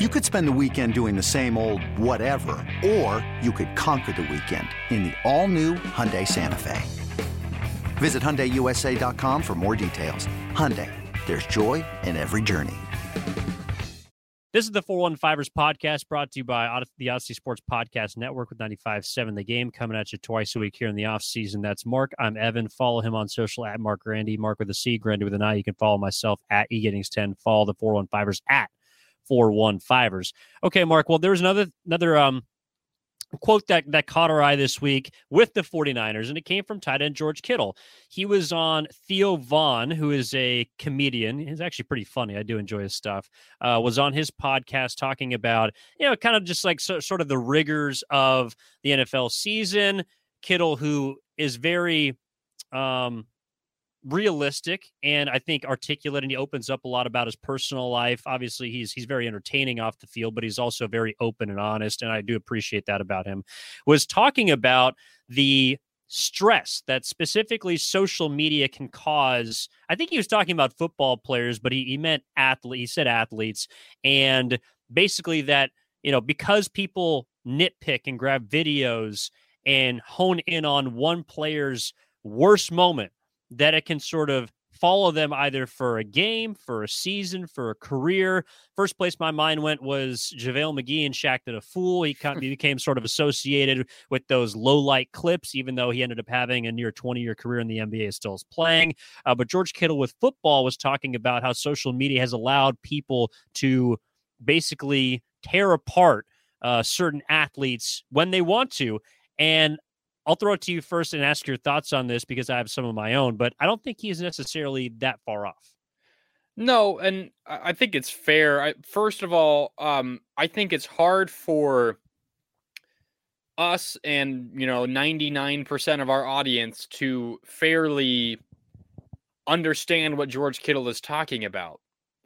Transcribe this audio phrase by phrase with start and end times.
[0.00, 4.22] You could spend the weekend doing the same old whatever, or you could conquer the
[4.22, 6.82] weekend in the all-new Hyundai Santa Fe.
[7.98, 10.26] Visit HyundaiUSA.com for more details.
[10.50, 10.90] Hyundai,
[11.26, 12.74] there's joy in every journey.
[14.52, 18.58] This is the 415ers podcast brought to you by the Audacy Sports Podcast Network with
[18.58, 21.62] 95.7 The Game coming at you twice a week here in the off season.
[21.62, 22.10] That's Marc.
[22.18, 22.68] I'm Evan.
[22.68, 24.36] Follow him on social at Marc Grandi.
[24.38, 25.54] Marc with a C, Grandi with an I.
[25.54, 27.38] You can follow myself at eGiddings10.
[27.38, 28.70] Follow the 415ers at
[29.26, 30.32] four one fivers.
[30.62, 31.08] Okay, Marc.
[31.08, 32.42] Well, there's another another um
[33.40, 36.80] quote that that caught our eye this week with the 49ers and it came from
[36.80, 37.76] tight end George Kittle.
[38.08, 41.38] He was on Theo Von, who is a comedian.
[41.38, 42.36] He's actually pretty funny.
[42.36, 43.28] I do enjoy his stuff.
[43.60, 47.20] Uh, was on his podcast talking about, you know, kind of just like so, sort
[47.20, 50.04] of the rigors of the NFL season.
[50.42, 52.16] Kittle, who is very
[52.72, 53.26] um
[54.04, 58.22] realistic and I think articulate and he opens up a lot about his personal life.
[58.26, 62.02] Obviously, he's he's very entertaining off the field, but he's also very open and honest
[62.02, 63.44] and I do appreciate that about him.
[63.86, 64.94] Was talking about
[65.28, 69.68] the stress that specifically social media can cause.
[69.88, 72.80] I think he was talking about football players, but he, he meant athlete.
[72.80, 73.66] He said athletes
[74.04, 74.58] and
[74.92, 75.70] basically that,
[76.02, 79.30] you know, because people nitpick and grab videos
[79.66, 83.12] and hone in on one player's worst moment
[83.50, 87.70] that it can sort of follow them either for a game, for a season, for
[87.70, 88.44] a career.
[88.76, 92.02] First place my mind went was JaVale McGee and Shaqtin' a Fool.
[92.02, 96.02] He, kind of became sort of associated with those low light clips, even though he
[96.02, 98.94] ended up having a near 20 year career in the NBA, still is playing.
[99.24, 103.30] Uh, but George Kittle with football was talking about how social media has allowed people
[103.54, 103.96] to
[104.44, 106.26] basically tear apart
[106.62, 109.00] uh, certain athletes when they want to.
[109.38, 109.78] And
[110.26, 112.70] I'll throw it to you first and ask your thoughts on this because I have
[112.70, 115.74] some of my own, but I don't think he's necessarily that far off.
[116.56, 118.62] No, and I think it's fair.
[118.62, 121.98] I, first of all, um, I think it's hard for
[123.56, 128.38] us and you know 99% of our audience to fairly
[129.46, 131.80] understand what George Kittle is talking about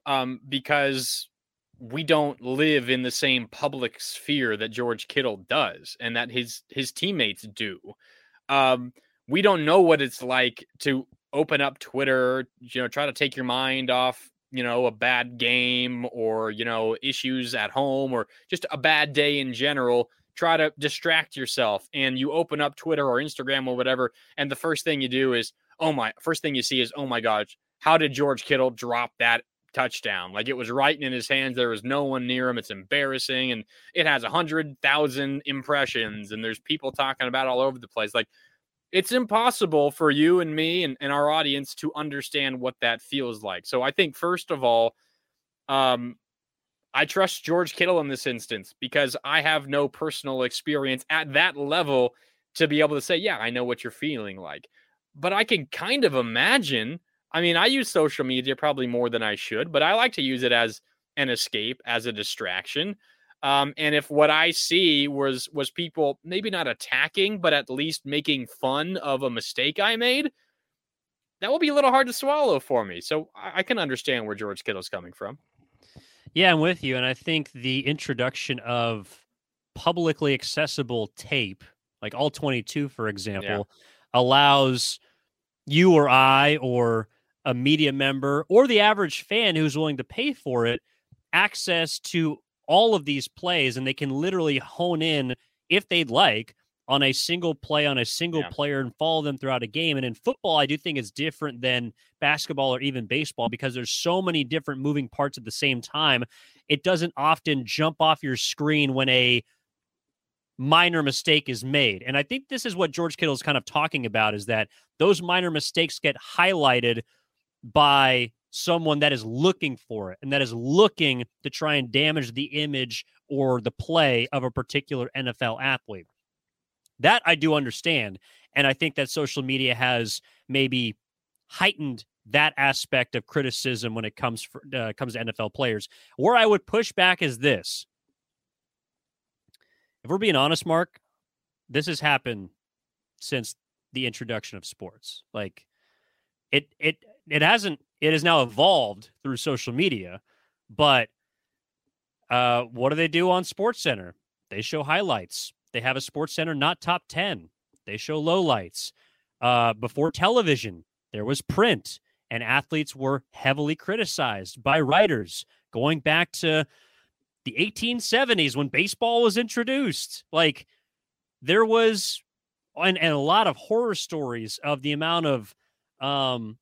[0.06, 1.28] um, because
[1.78, 6.62] we don't live in the same public sphere that George Kittle does and that his
[6.68, 7.78] his teammates do.
[8.48, 8.92] Um,
[9.28, 13.36] we don't know what it's like to open up Twitter, you know, try to take
[13.36, 18.26] your mind off, you know, a bad game or, you know, issues at home or
[18.48, 20.08] just a bad day in general.
[20.34, 24.12] Try to distract yourself and you open up Twitter or Instagram or whatever.
[24.36, 27.06] And the first thing you do is, oh my, first thing you see is, oh
[27.06, 29.42] my gosh, how did George Kittle drop that
[29.72, 30.32] touchdown.
[30.32, 31.56] Like it was right in his hands.
[31.56, 32.58] There was no one near him.
[32.58, 33.52] It's embarrassing.
[33.52, 33.64] And
[33.94, 38.14] it has a hundred thousand impressions and there's people talking about all over the place.
[38.14, 38.28] Like
[38.92, 43.42] it's impossible for you and me and, and our audience to understand what that feels
[43.42, 43.66] like.
[43.66, 44.94] So I think first of all,
[45.68, 46.16] um,
[46.94, 51.56] I trust George Kittle in this instance because I have no personal experience at that
[51.56, 52.14] level
[52.54, 54.68] to be able to say, yeah, I know what you're feeling like.
[55.14, 57.00] But I can kind of imagine
[57.32, 60.22] I mean, I use social media probably more than I should, but I like to
[60.22, 60.80] use it as
[61.16, 62.96] an escape, as a distraction.
[63.42, 68.04] Um, and if what I see was was people maybe not attacking, but at least
[68.04, 70.30] making fun of a mistake I made,
[71.40, 73.00] that will be a little hard to swallow for me.
[73.00, 75.38] So I, I can understand where George Kittle's coming from.
[76.34, 79.24] Yeah, I'm with you, and I think the introduction of
[79.74, 81.64] publicly accessible tape,
[82.02, 84.20] like all 22, for example, yeah.
[84.20, 84.98] allows
[85.66, 87.08] you or I or
[87.48, 90.82] a media member or the average fan who's willing to pay for it
[91.32, 92.36] access to
[92.66, 95.34] all of these plays and they can literally hone in
[95.70, 96.54] if they'd like
[96.88, 98.50] on a single play on a single yeah.
[98.50, 99.96] player and follow them throughout a game.
[99.96, 103.90] And in football i do think it's different than basketball or even baseball because there's
[103.90, 106.24] so many different moving parts at the same time.
[106.68, 109.42] It doesn't often jump off your screen when a
[110.58, 112.02] minor mistake is made.
[112.06, 114.68] And i think this is what george kittle is kind of talking about is that
[114.98, 117.00] those minor mistakes get highlighted
[117.62, 122.32] by someone that is looking for it and that is looking to try and damage
[122.32, 126.06] the image or the play of a particular NFL athlete.
[127.00, 128.18] That I do understand.
[128.54, 130.96] And I think that social media has maybe
[131.46, 135.88] heightened that aspect of criticism when it comes for, uh, comes to NFL players.
[136.16, 137.86] Where I would push back is this:
[140.04, 141.00] if we're being honest, Marc,
[141.68, 142.50] this has happened
[143.20, 143.54] since
[143.92, 145.22] the introduction of sports.
[145.32, 145.66] Like
[146.52, 146.98] it, it,
[147.30, 147.80] it hasn't.
[148.00, 150.20] It has now evolved through social media,
[150.70, 151.08] but
[152.30, 154.14] uh, what do they do on Sports Center?
[154.50, 155.52] They show highlights.
[155.72, 157.50] They have a Sports Center not top ten.
[157.86, 158.92] They show lowlights.
[159.40, 166.30] Uh, before television, there was print and athletes were heavily criticized by writers going back
[166.32, 166.66] to
[167.44, 170.24] the 1870s when baseball was introduced.
[170.32, 170.66] Like
[171.40, 172.22] there was
[172.76, 175.54] and, and a lot of horror stories of the amount of
[176.00, 176.58] um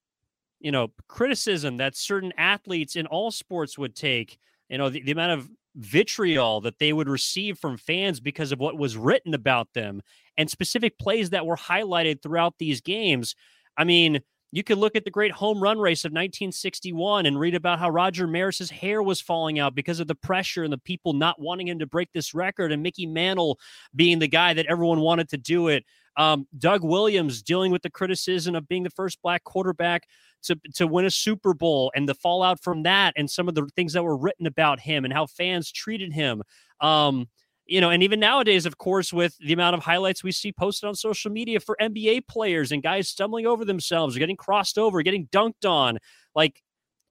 [0.61, 4.39] you know criticism that certain athletes in all sports would take
[4.69, 8.59] you know the, the amount of vitriol that they would receive from fans because of
[8.59, 10.01] what was written about them
[10.39, 13.35] and specific plays that were highlighted throughout these games
[13.77, 14.21] i mean
[14.53, 17.91] you could look at the great home run race of 1961 and read about how
[17.91, 21.69] Roger Maris's hair was falling out because of the pressure and the people not wanting
[21.69, 23.59] him to break this record, and Mickey Mantle
[23.95, 25.85] being the guy that everyone wanted to do it.
[26.17, 30.09] Um, Doug Williams dealing with the criticism of being the first black quarterback
[30.45, 33.67] to, to win a Super Bowl and the fallout from that, and some of the
[33.77, 36.43] things that were written about him and how fans treated him.
[36.81, 37.29] Um,
[37.67, 40.87] you know, and even nowadays, of course, with the amount of highlights we see posted
[40.89, 45.03] on social media for NBA players and guys stumbling over themselves or getting crossed over,
[45.03, 45.99] getting dunked on,
[46.35, 46.63] like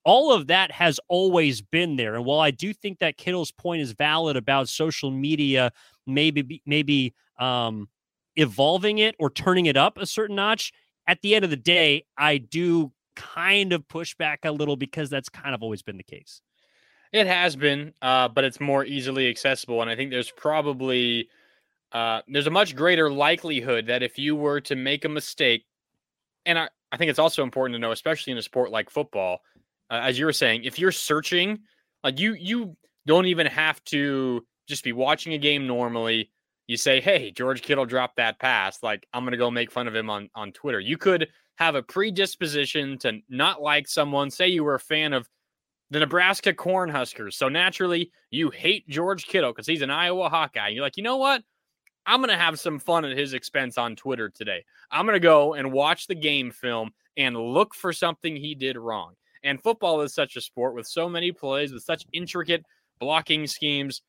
[0.06, 2.16] all of that has always been there.
[2.16, 5.72] And while I do think that Kittle's point is valid about social media,
[6.08, 7.90] maybe maybe um,
[8.36, 10.74] evolving it or turning it up a certain notch,
[11.08, 15.10] at the end of the day, I do kind of push back a little because
[15.10, 16.42] that's kind of always been the case.
[17.12, 21.30] It has been, uh, but it's more easily accessible, and I think there's probably
[21.92, 25.66] uh, there's a much greater likelihood that if you were to make a mistake,
[26.46, 29.40] and I, I think it's also important to know, especially in a sport like football,
[29.90, 31.60] uh, as you were saying, if you're searching,
[32.04, 36.32] like you you don't even have to just be watching a game normally.
[36.68, 39.96] You say, "Hey, George Kittle dropped that pass." Like I'm gonna go make fun of
[39.96, 40.80] him on on Twitter.
[40.80, 44.30] You could have a predisposition to not like someone.
[44.30, 45.30] Say you were a fan of
[45.90, 47.34] the Nebraska Cornhuskers.
[47.34, 50.70] So naturally, you hate George Kittle because he's an Iowa Hawkeye.
[50.70, 51.44] You're like, you know what?
[52.06, 54.64] I'm going to have some fun at his expense on Twitter today.
[54.92, 58.78] I'm going to go and watch the game film and look for something he did
[58.78, 59.14] wrong.
[59.44, 62.64] And football is such a sport with so many plays, with such intricate
[63.00, 64.02] blocking schemes.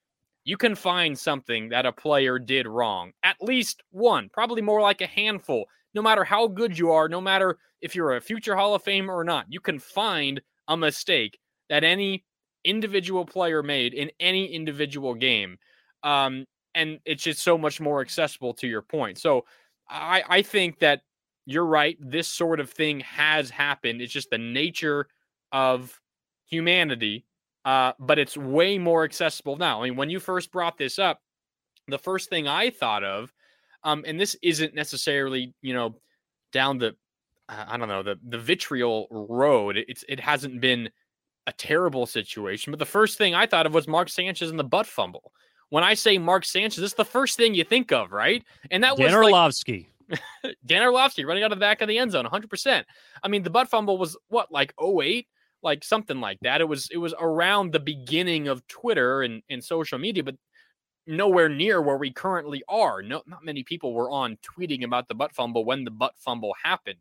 [0.46, 3.10] You can find something that a player did wrong.
[3.24, 5.64] At least one, probably more like a handful.
[5.92, 9.08] No matter how good you are, no matter if you're a future Hall of Famer
[9.08, 11.38] or not, you can find a mistake
[11.68, 12.24] that any
[12.64, 15.58] individual player made in any individual game.
[16.04, 16.46] Um,
[16.76, 19.18] and it's just so much more accessible to your point.
[19.18, 19.46] So
[19.88, 21.00] I, I think that
[21.44, 21.96] you're right.
[22.00, 24.00] This sort of thing has happened.
[24.00, 25.08] It's just the nature
[25.50, 26.00] of
[26.46, 27.24] humanity,
[27.66, 29.82] uh, but it's way more accessible now.
[29.82, 31.20] I mean, when you first brought this up,
[31.88, 33.34] the first thing I thought of,
[33.82, 35.96] um, and this isn't necessarily, you know,
[36.52, 36.94] down the,
[37.48, 39.76] I don't know, the the vitriol road.
[39.76, 40.88] It's it hasn't been
[41.48, 42.70] a terrible situation.
[42.70, 45.32] But the first thing I thought of was Mark Sanchez and the butt fumble.
[45.70, 48.44] When I say Mark Sanchez, this is the first thing you think of, right?
[48.70, 49.88] And that Dan was Orlovsky.
[50.08, 52.84] Like, Dan Orlovsky running out of the back of the end zone, 100%.
[53.22, 55.26] I mean, the butt fumble was what, like 08?
[55.62, 56.60] Like something like that.
[56.60, 60.36] It was it was around the beginning of Twitter and, and social media, but
[61.06, 63.02] nowhere near where we currently are.
[63.02, 66.54] No, not many people were on tweeting about the butt fumble when the butt fumble
[66.62, 66.98] happened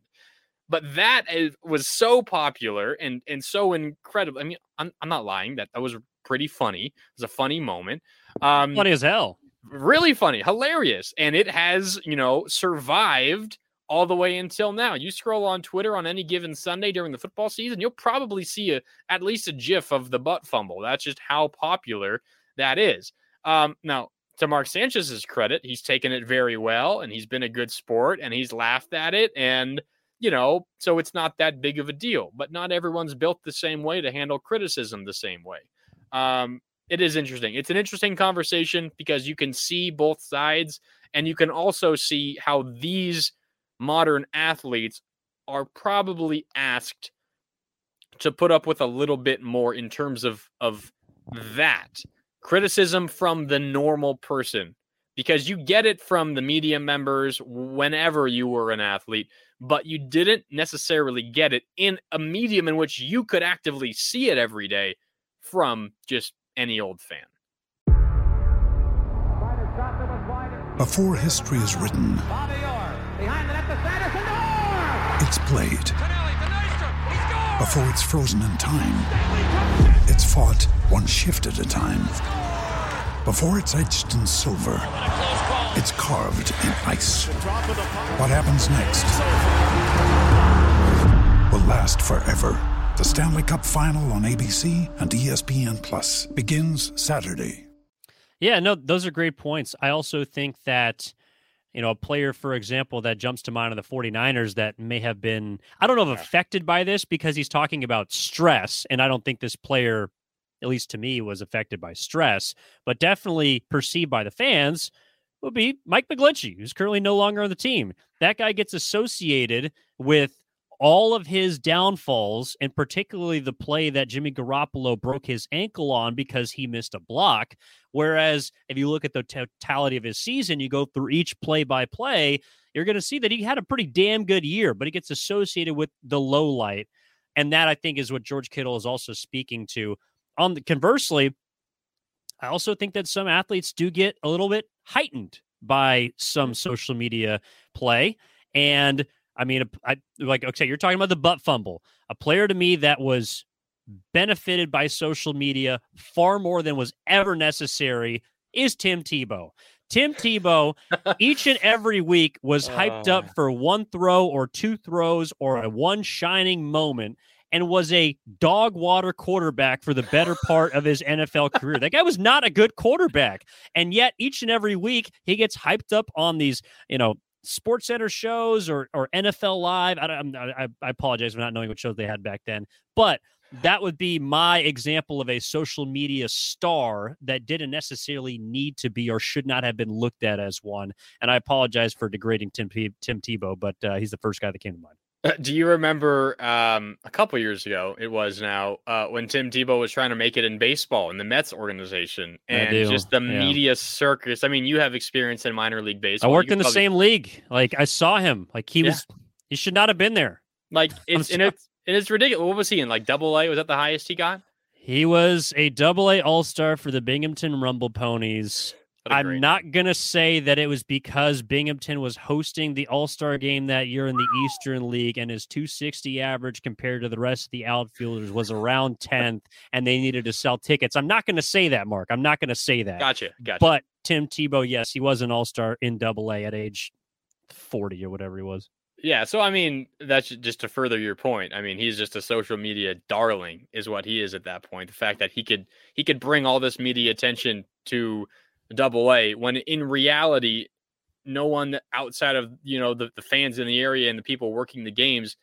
[0.69, 4.39] but that is, was so popular and and so incredible.
[4.39, 5.55] I mean, I'm, I'm not lying.
[5.55, 6.87] That that was pretty funny.
[6.87, 8.01] It was a funny moment.
[8.41, 9.37] Um, funny as hell.
[9.63, 14.95] Really funny, hilarious, and it has you know survived all the way until now.
[14.95, 18.71] You scroll on Twitter on any given Sunday during the football season, you'll probably see
[18.71, 20.81] a at least a GIF of the butt fumble.
[20.81, 22.21] That's just how popular
[22.57, 23.13] that is.
[23.43, 27.49] Um, now, to Mark Sanchez's credit, he's taken it very well, and he's been a
[27.49, 29.81] good sport, and he's laughed at it, and
[30.19, 32.31] you know, so it's not that big of a deal.
[32.35, 35.59] But not everyone's built the same way to handle criticism the same way.
[36.11, 37.55] Um, it is interesting.
[37.55, 40.79] It's an interesting conversation because you can see both sides,
[41.13, 43.31] and you can also see how these
[43.79, 45.01] modern athletes
[45.47, 47.11] are probably asked
[48.19, 50.91] to put up with a little bit more in terms of of
[51.55, 52.01] that
[52.41, 54.75] criticism from the normal person
[55.15, 59.27] because you get it from the media members whenever you were an athlete
[59.61, 64.29] but you didn't necessarily get it in a medium in which you could actively see
[64.29, 64.95] it every day
[65.41, 67.19] from just any old fan.
[70.77, 72.17] Before history is written,
[75.35, 75.91] it's played.
[77.59, 79.05] Before it's frozen in time,
[80.07, 82.03] it's fought one shift at a time.
[83.25, 84.79] Before it's etched in silver,
[85.75, 87.25] it's carved in ice.
[88.17, 89.03] What happens next
[91.51, 92.57] will last forever.
[92.97, 97.67] The Stanley Cup Final on ABC and ESPN Plus begins Saturday.
[98.39, 99.75] Yeah, no, those are great points.
[99.81, 101.13] I also think that,
[101.75, 105.01] you know, a player, for example, that jumps to mind on the 49ers that may
[105.01, 108.85] have been, I don't know if affected by this because he's talking about stress.
[108.89, 110.09] And I don't think this player,
[110.63, 112.55] at least to me, was affected by stress,
[112.85, 114.89] but definitely perceived by the fans
[115.41, 117.91] would be Mike McGlinchey, who's currently no longer on the team.
[118.21, 120.37] That guy gets associated with
[120.79, 126.15] all of his downfalls, and particularly the play that Jimmy Garoppolo broke his ankle on
[126.15, 127.55] because he missed a block.
[127.91, 131.63] Whereas if you look at the totality of his season, you go through each play
[131.63, 132.41] by play,
[132.73, 135.09] you're going to see that he had a pretty damn good year, but he gets
[135.09, 136.87] associated with the low light.
[137.37, 139.95] And that I think is what George Kittle is also speaking to.
[140.37, 141.33] On the conversely,
[142.41, 146.55] I also think that some athletes do get a little bit heightened by some mm.
[146.55, 147.39] social media
[147.73, 148.17] play.
[148.53, 149.05] And
[149.37, 151.81] I mean, I like okay, you're talking about the butt fumble.
[152.09, 153.45] A player to me that was
[154.13, 158.23] benefited by social media far more than was ever necessary
[158.53, 159.49] is Tim Tebow.
[159.89, 160.75] Tim Tebow,
[161.19, 163.31] each and every week, was hyped up oh.
[163.35, 167.17] for one throw or two throws or a one shining moment
[167.51, 171.77] and was a dog water quarterback for the better part of his NFL career.
[171.79, 173.45] That guy was not a good quarterback.
[173.75, 177.15] And yet, each and every week, he gets hyped up on these, you know,
[177.45, 179.97] Sports Center shows or or NFL Live.
[179.97, 183.21] I, I, I apologize for not knowing what shows they had back then, but
[183.61, 188.89] that would be my example of a social media star that didn't necessarily need to
[188.89, 190.91] be or should not have been looked at as one.
[191.21, 194.59] And I apologize for degrading Tim Tim Tebow, but uh, he's the first guy that
[194.59, 194.97] came to mind.
[195.25, 197.95] Uh, do you remember um, a couple years ago?
[197.99, 201.17] It was now uh, when Tim Tebow was trying to make it in baseball in
[201.17, 203.39] the Mets organization, and just the yeah.
[203.39, 204.43] media circus.
[204.43, 206.29] I mean, you have experience in minor league baseball.
[206.29, 206.73] I worked in the probably...
[206.73, 207.43] same league.
[207.49, 208.47] Like I saw him.
[208.53, 208.89] Like he yeah.
[208.89, 209.07] was.
[209.49, 210.43] He should not have been there.
[210.69, 212.45] Like it's and it's and it's ridiculous.
[212.45, 212.87] What was he in?
[212.87, 213.49] Like Double A?
[213.49, 214.41] Was that the highest he got?
[214.73, 218.75] He was a Double A All Star for the Binghamton Rumble Ponies.
[219.07, 223.37] I'm not going to say that it was because Binghamton was hosting the All Star
[223.37, 227.45] game that year in the Eastern League and his 260 average compared to the rest
[227.45, 229.41] of the outfielders was around 10th
[229.73, 230.95] and they needed to sell tickets.
[230.95, 232.07] I'm not going to say that, Marc.
[232.09, 232.99] I'm not going to say that.
[232.99, 233.29] Gotcha.
[233.43, 233.59] Gotcha.
[233.59, 236.91] But Tim Tebow, yes, he was an All Star in Double A at age
[237.49, 238.69] 40 or whatever he was.
[239.03, 241.53] Yeah, so I mean, that's just to further your point.
[241.53, 244.89] I mean, he's just a social media darling, is what he is at that point.
[244.89, 248.27] The fact that he could he could bring all this media attention to
[248.73, 250.67] double A when in reality
[251.25, 254.53] no one outside of you know the, the fans in the area and the people
[254.53, 255.35] working the games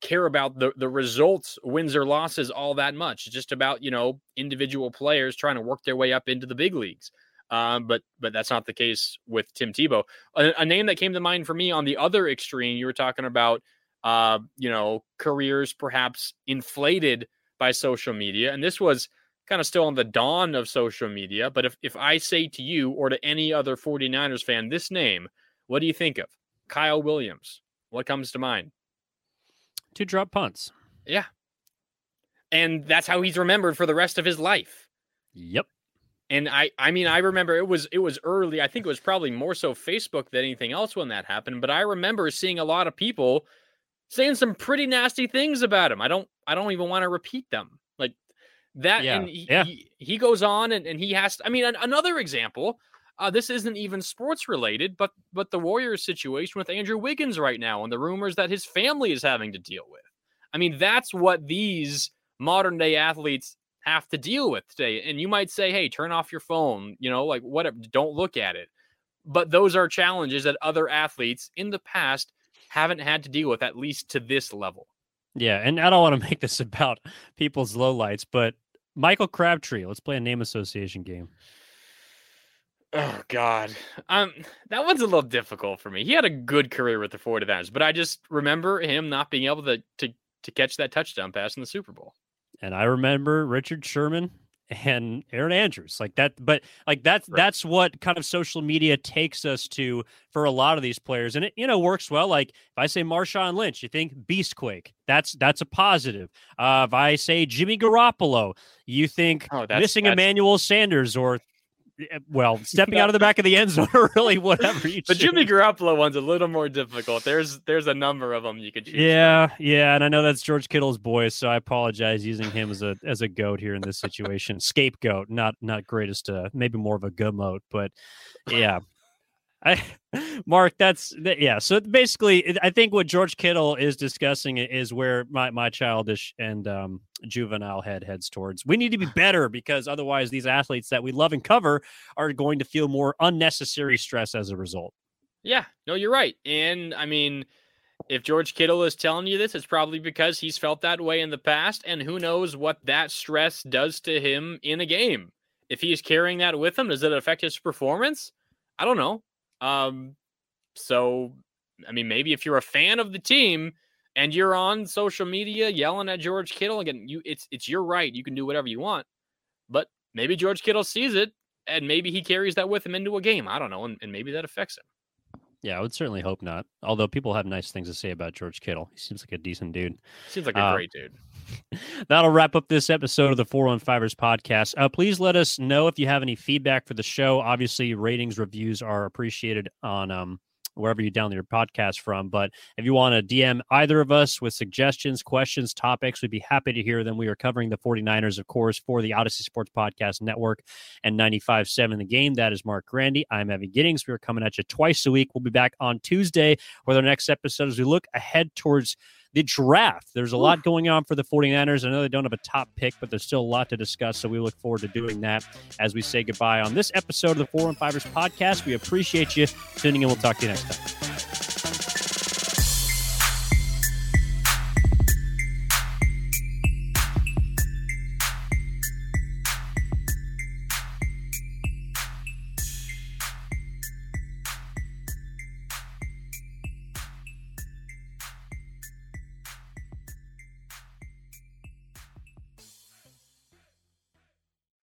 [0.00, 3.26] care about the, the results wins or losses all that much.
[3.26, 6.54] It's just about you know individual players trying to work their way up into the
[6.54, 7.10] big leagues.
[7.50, 10.04] Um, but but that's not the case with tim tebow.
[10.36, 12.92] A, a, name that came to mind for me on the other extreme you were
[12.92, 13.62] talking about
[14.02, 17.26] uh, you know careers perhaps inflated
[17.58, 19.08] by social media and this was
[19.46, 21.50] kind of still on the dawn of social media.
[21.50, 25.28] But if, if I say to you or to any other 49ers fan this name,
[25.66, 26.26] what do you think of?
[26.68, 27.60] Kyle Williams.
[27.90, 28.72] What comes to mind?
[29.94, 30.72] Two drop punts.
[31.06, 31.24] Yeah.
[32.50, 34.88] And that's how he's remembered for the rest of his life.
[35.34, 35.66] Yep.
[36.30, 38.62] And I I mean I remember it was it was early.
[38.62, 41.70] I think it was probably more so Facebook than anything else when that happened, but
[41.70, 43.46] I remember seeing a lot of people
[44.08, 46.00] saying some pretty nasty things about him.
[46.00, 47.78] I don't I don't even want to repeat them.
[48.76, 49.16] That yeah.
[49.16, 49.64] and he, yeah.
[49.64, 52.78] he, he goes on and, and he has to, I mean an, another example
[53.18, 57.60] uh, this isn't even sports related, but but the Warriors situation with Andrew Wiggins right
[57.60, 60.02] now and the rumors that his family is having to deal with.
[60.52, 65.02] I mean, that's what these modern day athletes have to deal with today.
[65.02, 68.36] And you might say, hey, turn off your phone, you know, like whatever, don't look
[68.36, 68.68] at it.
[69.24, 72.32] But those are challenges that other athletes in the past
[72.68, 74.86] haven't had to deal with, at least to this level.
[75.34, 75.60] Yeah.
[75.62, 76.98] And I don't want to make this about
[77.36, 78.54] people's lowlights, but
[78.94, 79.86] Michael Crabtree.
[79.86, 81.28] Let's play a name association game.
[82.92, 83.74] Oh God.
[84.08, 84.32] Um
[84.68, 86.04] that one's a little difficult for me.
[86.04, 89.44] He had a good career with the 49ers, but I just remember him not being
[89.46, 92.14] able to to to catch that touchdown pass in the Super Bowl.
[92.62, 94.30] And I remember Richard Sherman
[94.84, 97.36] and Erin Andrews like that but like that's right.
[97.36, 101.36] that's what kind of social media takes us to for a lot of these players
[101.36, 104.92] and it you know works well like if I say Marshawn Lynch you think Beastquake
[105.06, 110.04] that's that's a positive uh, if I say Jimmy Garoppolo you think oh, that's, missing
[110.04, 110.14] that's...
[110.14, 111.38] Emmanuel Sanders or
[112.30, 115.14] well, stepping out of the back of the end zone or really whatever you The
[115.14, 117.24] Jimmy Garoppolo one's a little more difficult.
[117.24, 118.94] There's there's a number of them you could choose.
[118.94, 119.56] Yeah, from.
[119.58, 122.96] yeah, and I know that's George Kittle's boy, so I apologize using him as a
[123.06, 124.60] as a goat here in this situation.
[124.60, 127.90] Scapegoat, not not greatest, uh, maybe more of a goat, but
[128.50, 128.80] yeah.
[129.64, 129.82] I,
[130.46, 131.58] Marc, that's yeah.
[131.58, 136.68] So basically, I think what George Kittle is discussing is where my, my childish and
[136.68, 138.66] um, juvenile head heads towards.
[138.66, 141.82] We need to be better because otherwise, these athletes that we love and cover
[142.16, 144.92] are going to feel more unnecessary stress as a result.
[145.42, 146.36] Yeah, no, you're right.
[146.44, 147.44] And I mean,
[148.08, 151.30] if George Kittle is telling you this, it's probably because he's felt that way in
[151.30, 155.32] the past, and who knows what that stress does to him in a game.
[155.70, 158.32] If he's carrying that with him, does it affect his performance?
[158.78, 159.22] I don't know.
[159.60, 160.16] Um,
[160.74, 161.32] so,
[161.88, 163.72] I mean, maybe if you're a fan of the team
[164.16, 168.12] and you're on social media yelling at George Kittle again, you it's it's your right.
[168.12, 169.06] You can do whatever you want,
[169.68, 171.32] but maybe George Kittle sees it
[171.66, 173.48] and maybe he carries that with him into a game.
[173.48, 174.84] I don't know, and, and maybe that affects him.
[175.62, 176.66] Yeah, I would certainly hope not.
[176.82, 178.90] Although people have nice things to say about George Kittle.
[178.92, 179.96] He seems like a decent dude.
[180.28, 181.14] Seems like a uh, great dude.
[182.08, 184.74] That'll wrap up this episode of the 415ers podcast.
[184.76, 187.40] Uh, please let us know if you have any feedback for the show.
[187.40, 190.40] Obviously, ratings, reviews are appreciated on um,
[190.74, 192.28] wherever you download your podcast from.
[192.28, 196.44] But if you want to DM either of us with suggestions, questions, topics, we'd be
[196.48, 197.16] happy to hear them.
[197.16, 200.62] We are covering the 49ers, of course, for the Audacy Sports Podcast Network
[201.02, 202.34] and 95.7 The Game.
[202.34, 203.24] That is Marc Grandi.
[203.30, 204.06] I'm Evan Giddings.
[204.06, 205.30] We are coming at you twice a week.
[205.34, 208.96] We'll be back on Tuesday with our next episode as we look ahead towards
[209.34, 210.08] the draft.
[210.14, 211.86] There's a lot going on for the 49ers.
[211.86, 214.16] I know they don't have a top pick, but there's still a lot to discuss.
[214.16, 215.44] So we look forward to doing that
[215.78, 218.64] as we say goodbye on this episode of the 415ers podcast.
[218.64, 220.08] We appreciate you tuning in.
[220.08, 221.13] We'll talk to you next time.